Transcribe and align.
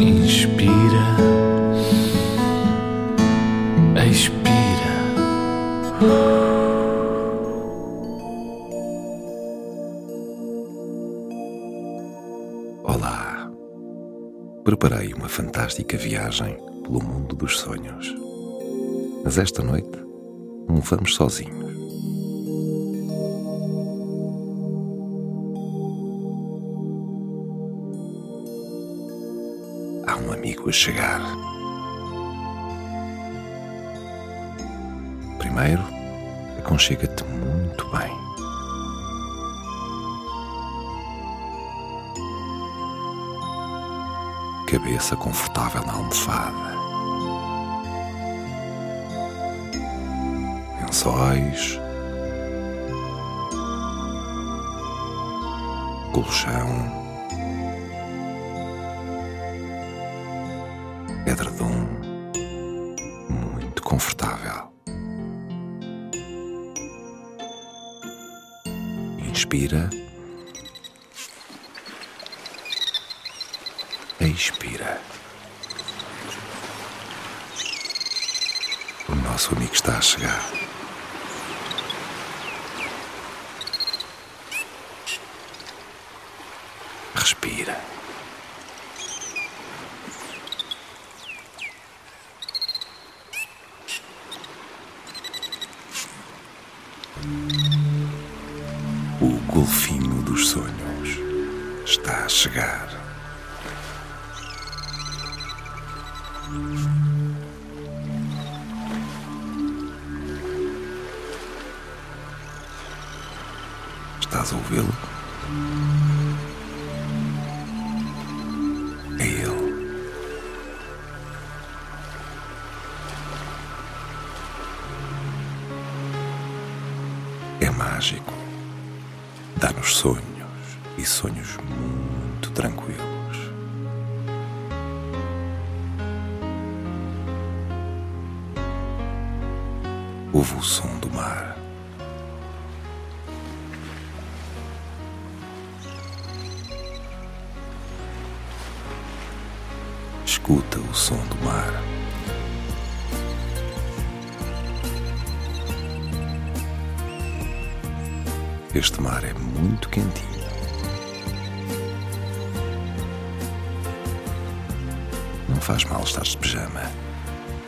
Inspira, 0.00 0.72
expira. 4.10 4.40
Olá! 12.82 13.52
Preparei 14.64 15.12
uma 15.12 15.28
fantástica 15.28 15.98
viagem 15.98 16.56
pelo 16.82 17.04
mundo 17.04 17.36
dos 17.36 17.60
sonhos. 17.60 18.14
Mas 19.22 19.36
esta 19.36 19.62
noite 19.62 19.98
não 20.66 20.80
vamos 20.80 21.14
sozinhos. 21.14 21.69
Chegar. 30.72 31.20
Primeiro, 35.38 35.82
aconchega-te 36.58 37.24
muito 37.24 37.84
bem. 37.90 38.20
Cabeça 44.66 45.16
confortável 45.16 45.82
na 45.84 45.94
almofada. 45.94 46.70
Lençóis. 50.80 51.80
Colchão. 56.12 56.99
Edredom 61.26 61.70
muito 63.52 63.82
confortável. 63.82 64.72
Inspira. 69.28 69.88
Expira. 74.20 75.00
O 79.08 79.14
nosso 79.14 79.54
amigo 79.54 79.74
está 79.74 79.98
a 79.98 80.00
chegar. 80.00 80.44
Respira. 87.14 87.99
O 99.20 99.52
golfinho 99.52 100.22
dos 100.22 100.48
sonhos 100.48 101.18
está 101.84 102.24
a 102.24 102.28
chegar. 102.28 102.88
Estás 114.20 114.52
a 114.52 114.56
ouvi-lo? 114.56 115.99
Mágico. 127.80 128.32
Dá-nos 129.56 129.96
sonhos 129.96 130.20
e 130.98 131.04
sonhos 131.04 131.56
muito 131.56 132.50
tranquilos. 132.50 133.00
Ouve 140.32 140.54
o 140.56 140.62
som 140.62 140.98
do 140.98 141.10
mar. 141.10 141.56
Escuta 150.26 150.78
o 150.78 150.94
som 150.94 151.16
do 151.16 151.44
mar. 151.44 151.99
Este 158.72 159.00
mar 159.00 159.24
é 159.24 159.32
muito 159.34 159.88
quentinho. 159.88 160.30
Não 165.48 165.56
faz 165.56 165.82
mal 165.86 166.04
estar 166.04 166.22
de 166.22 166.36
pijama. 166.36 166.82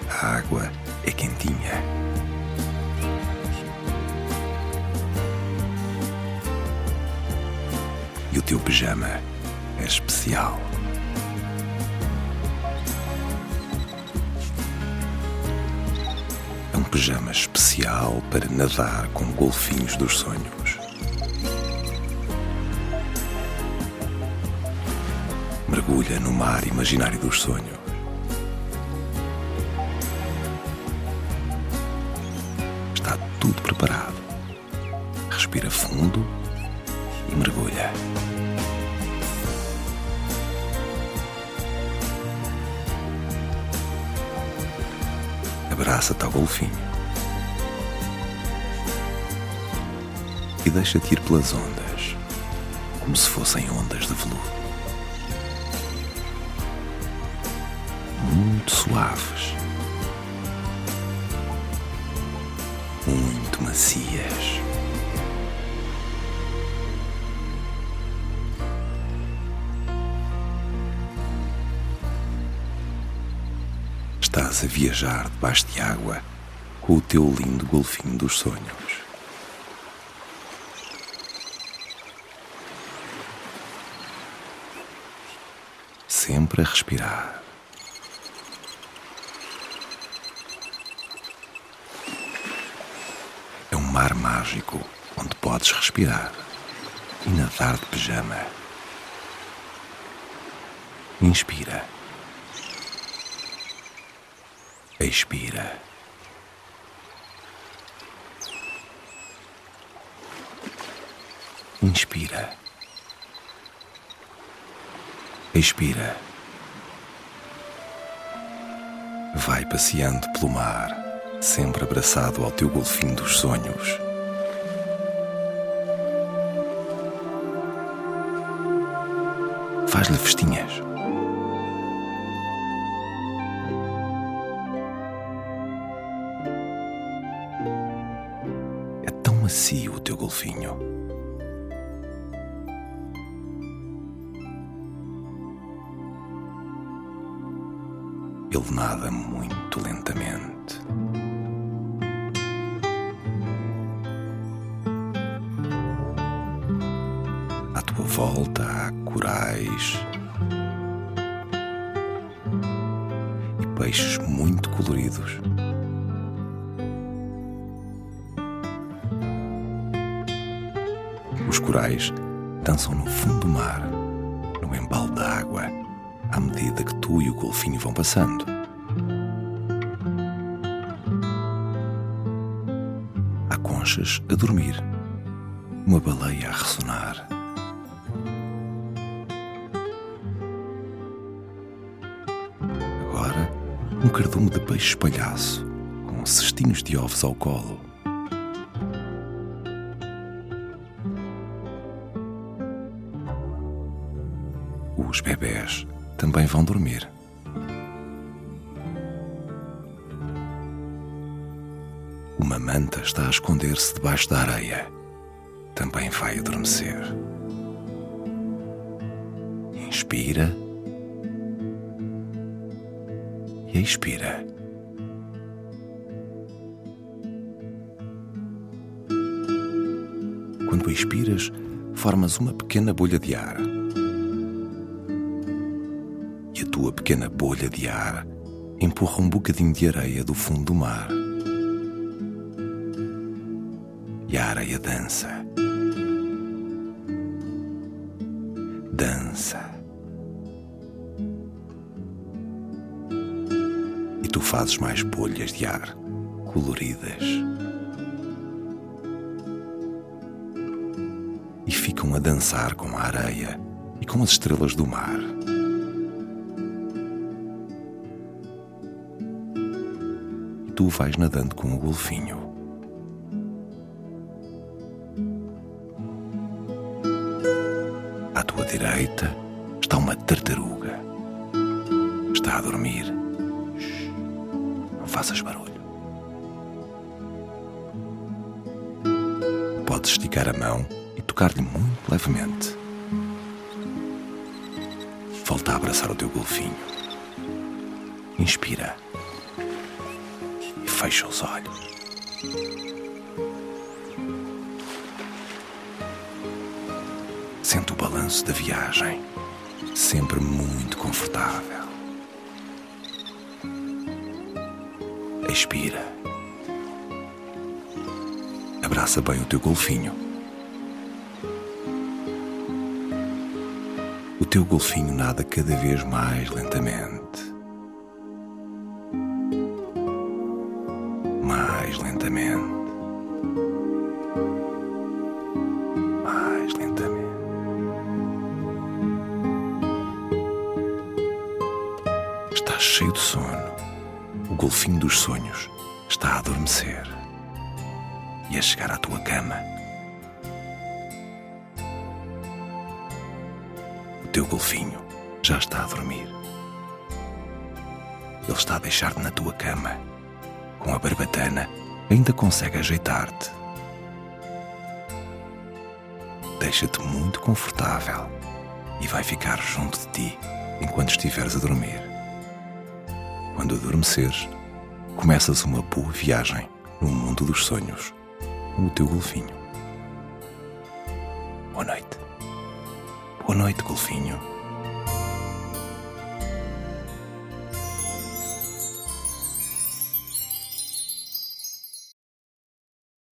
A 0.08 0.36
água 0.36 0.70
é 1.04 1.10
quentinha. 1.10 1.82
E 8.32 8.38
o 8.38 8.42
teu 8.42 8.60
pijama 8.60 9.20
é 9.80 9.84
especial. 9.84 10.56
É 16.72 16.76
um 16.76 16.84
pijama 16.84 17.32
especial 17.32 18.22
para 18.30 18.48
nadar 18.48 19.08
com 19.08 19.24
golfinhos 19.32 19.96
dos 19.96 20.20
sonhos. 20.20 20.81
Mergulha 25.72 26.20
no 26.20 26.30
mar 26.30 26.66
imaginário 26.66 27.18
dos 27.18 27.40
sonhos. 27.40 27.78
Está 32.94 33.16
tudo 33.40 33.62
preparado. 33.62 34.12
Respira 35.30 35.70
fundo 35.70 36.22
e 37.30 37.34
mergulha. 37.34 37.90
Abraça-te 45.70 46.22
ao 46.22 46.30
golfinho 46.30 46.92
e 50.66 50.70
deixa-te 50.70 51.14
ir 51.14 51.20
pelas 51.20 51.54
ondas, 51.54 52.14
como 53.00 53.16
se 53.16 53.28
fossem 53.30 53.70
ondas 53.70 54.06
de 54.06 54.12
veludo. 54.12 54.61
Muito 58.62 58.70
suaves, 58.70 59.54
muito 63.06 63.62
macias. 63.62 64.62
Estás 74.20 74.64
a 74.64 74.66
viajar 74.66 75.24
debaixo 75.24 75.66
de 75.66 75.80
água 75.80 76.22
com 76.80 76.96
o 76.96 77.00
teu 77.00 77.34
lindo 77.36 77.66
golfinho 77.66 78.16
dos 78.16 78.38
sonhos. 78.38 79.02
Sempre 86.06 86.62
a 86.62 86.64
respirar. 86.64 87.42
É 93.72 93.76
um 93.76 93.80
mar 94.02 94.14
mágico 94.16 94.80
onde 95.16 95.32
podes 95.36 95.70
respirar 95.70 96.32
e 97.24 97.30
nadar 97.30 97.76
de 97.76 97.86
pijama. 97.86 98.46
Inspira. 101.20 101.84
Expira. 104.98 105.78
Inspira. 111.80 112.56
Expira. 115.54 116.16
Vai 119.36 119.64
passeando 119.66 120.28
pelo 120.32 120.48
mar 120.48 121.01
sempre 121.42 121.82
abraçado 121.82 122.44
ao 122.44 122.52
teu 122.52 122.68
golfinho 122.68 123.16
dos 123.16 123.36
sonhos. 123.38 123.98
Faz-lhe 129.88 130.16
festinhas. 130.16 130.70
É 139.02 139.10
tão 139.22 139.34
macio 139.36 139.94
o 139.94 140.00
teu 140.00 140.16
golfinho. 140.16 140.92
Ele 148.50 148.76
nada 148.76 149.10
muito 149.10 149.82
lentamente. 149.82 150.80
Volta 158.12 158.62
há 158.62 158.92
corais 159.10 159.98
e 163.58 163.66
peixes 163.78 164.18
muito 164.18 164.68
coloridos. 164.68 165.40
Os 171.48 171.58
corais 171.58 172.12
dançam 172.62 172.94
no 172.94 173.06
fundo 173.06 173.40
do 173.40 173.48
mar, 173.48 173.80
no 174.60 174.76
embalo 174.76 175.10
da 175.12 175.38
água, 175.38 175.62
à 176.32 176.38
medida 176.38 176.84
que 176.84 176.94
tu 176.96 177.22
e 177.22 177.30
o 177.30 177.34
golfinho 177.34 177.80
vão 177.80 177.94
passando. 177.94 178.44
Há 183.48 183.56
conchas 183.56 184.22
a 184.30 184.34
dormir, 184.34 184.76
uma 185.86 185.98
baleia 185.98 186.50
a 186.50 186.52
ressonar. 186.52 187.31
Um 194.04 194.08
cardume 194.08 194.50
de 194.50 194.58
peixe 194.58 194.88
espalhaço, 194.88 195.64
com 196.08 196.26
cestinhos 196.26 196.82
de 196.82 196.96
ovos 196.96 197.22
ao 197.22 197.34
colo. 197.36 197.80
Os 204.96 205.20
bebés 205.20 205.86
também 206.16 206.46
vão 206.46 206.64
dormir. 206.64 207.08
Uma 212.40 212.58
manta 212.58 213.00
está 213.02 213.28
a 213.28 213.30
esconder-se 213.30 213.94
debaixo 213.94 214.28
da 214.28 214.40
areia. 214.40 214.86
Também 215.76 216.10
vai 216.10 216.38
adormecer. 216.40 217.04
Inspira 219.74 220.61
e 223.72 223.80
expira. 223.80 224.46
Quando 230.68 230.90
expiras, 230.90 231.50
formas 231.94 232.38
uma 232.38 232.52
pequena 232.52 232.92
bolha 232.92 233.18
de 233.18 233.34
ar. 233.34 233.56
E 236.54 236.62
a 236.62 236.66
tua 236.66 236.92
pequena 236.92 237.28
bolha 237.28 237.68
de 237.68 237.88
ar 237.88 238.26
empurra 238.80 239.20
um 239.20 239.28
bocadinho 239.28 239.72
de 239.72 239.88
areia 239.88 240.24
do 240.24 240.34
fundo 240.34 240.64
do 240.64 240.74
mar. 240.74 241.08
E 244.28 244.36
a 244.36 244.46
areia 244.46 244.78
dança. 244.78 245.28
Dança. 248.92 249.71
Tu 254.32 254.40
fazes 254.40 254.78
mais 254.78 255.02
bolhas 255.02 255.52
de 255.52 255.66
ar 255.66 255.94
coloridas. 256.46 257.22
E 261.66 261.70
ficam 261.70 262.14
a 262.14 262.18
dançar 262.18 262.74
com 262.74 262.88
a 262.96 263.02
areia 263.02 263.60
e 264.00 264.06
com 264.06 264.22
as 264.22 264.30
estrelas 264.30 264.74
do 264.74 264.86
mar. 264.86 265.20
E 270.66 270.72
tu 270.72 270.88
vais 270.88 271.16
nadando 271.18 271.54
com 271.54 271.74
o 271.74 271.78
golfinho. 271.78 272.50
À 278.34 278.42
tua 278.42 278.64
direita 278.64 279.36
está 279.80 279.98
uma 279.98 280.16
tartaruga. 280.16 280.51
Faças 285.22 285.40
barulho. 285.40 285.80
Podes 289.86 290.10
esticar 290.10 290.48
a 290.48 290.52
mão 290.52 290.84
e 291.16 291.22
tocar-lhe 291.22 291.62
muito 291.62 292.10
levemente. 292.10 292.76
Volta 295.44 295.72
a 295.72 295.76
abraçar 295.76 296.10
o 296.10 296.16
teu 296.16 296.28
golfinho. 296.28 296.74
Inspira 298.36 298.96
e 300.84 300.88
fecha 300.88 301.28
os 301.28 301.40
olhos. 301.40 301.80
Sente 307.62 307.92
o 307.92 307.96
balanço 307.96 308.44
da 308.44 308.52
viagem, 308.52 309.24
sempre 309.94 310.40
muito 310.40 310.96
confortável. 310.96 311.81
Expira. 315.52 316.02
Abraça 318.82 319.20
bem 319.20 319.42
o 319.42 319.44
teu 319.44 319.60
golfinho. 319.60 320.14
O 324.40 324.46
teu 324.46 324.64
golfinho 324.64 325.12
nada 325.12 325.44
cada 325.44 325.76
vez 325.76 326.02
mais 326.04 326.48
lentamente. 326.48 327.52
Mais 331.44 331.98
lentamente. 331.98 332.72
Mais 336.24 336.72
lentamente. 336.72 337.28
Está 342.52 342.78
cheio 342.78 343.12
de 343.12 343.18
sono. 343.20 343.61
O 344.52 344.54
golfinho 344.54 344.98
dos 344.98 345.18
sonhos 345.18 345.70
está 346.10 346.34
a 346.34 346.38
adormecer 346.40 347.08
e 348.50 348.58
a 348.58 348.60
chegar 348.60 348.90
à 348.90 348.98
tua 348.98 349.18
cama. 349.20 349.56
O 354.22 354.28
teu 354.28 354.44
golfinho 354.44 355.00
já 355.42 355.56
está 355.56 355.84
a 355.84 355.86
dormir. 355.86 356.28
Ele 358.46 358.52
está 358.52 358.76
a 358.76 358.78
deixar-te 358.78 359.20
na 359.20 359.30
tua 359.30 359.54
cama. 359.54 359.98
Com 360.80 360.94
a 360.94 360.98
barbatana, 360.98 361.66
ainda 362.10 362.34
consegue 362.34 362.76
ajeitar-te. 362.76 363.50
Deixa-te 366.60 367.00
muito 367.00 367.40
confortável 367.40 368.28
e 369.00 369.06
vai 369.06 369.24
ficar 369.24 369.56
junto 369.62 369.98
de 369.98 370.08
ti 370.08 370.38
enquanto 370.82 371.08
estiveres 371.08 371.56
a 371.56 371.58
dormir. 371.58 372.01
Quando 373.62 373.76
adormeceres, 373.76 374.48
começas 375.14 375.62
uma 375.62 375.82
boa 375.82 376.10
viagem 376.10 376.68
no 377.00 377.06
mundo 377.06 377.44
dos 377.44 377.64
sonhos 377.64 378.12
com 378.74 378.86
o 378.86 378.90
teu 378.90 379.06
golfinho. 379.06 379.54
Boa 381.72 381.84
noite. 381.84 382.18
Boa 383.46 383.54
noite, 383.54 383.80
golfinho. 383.84 384.51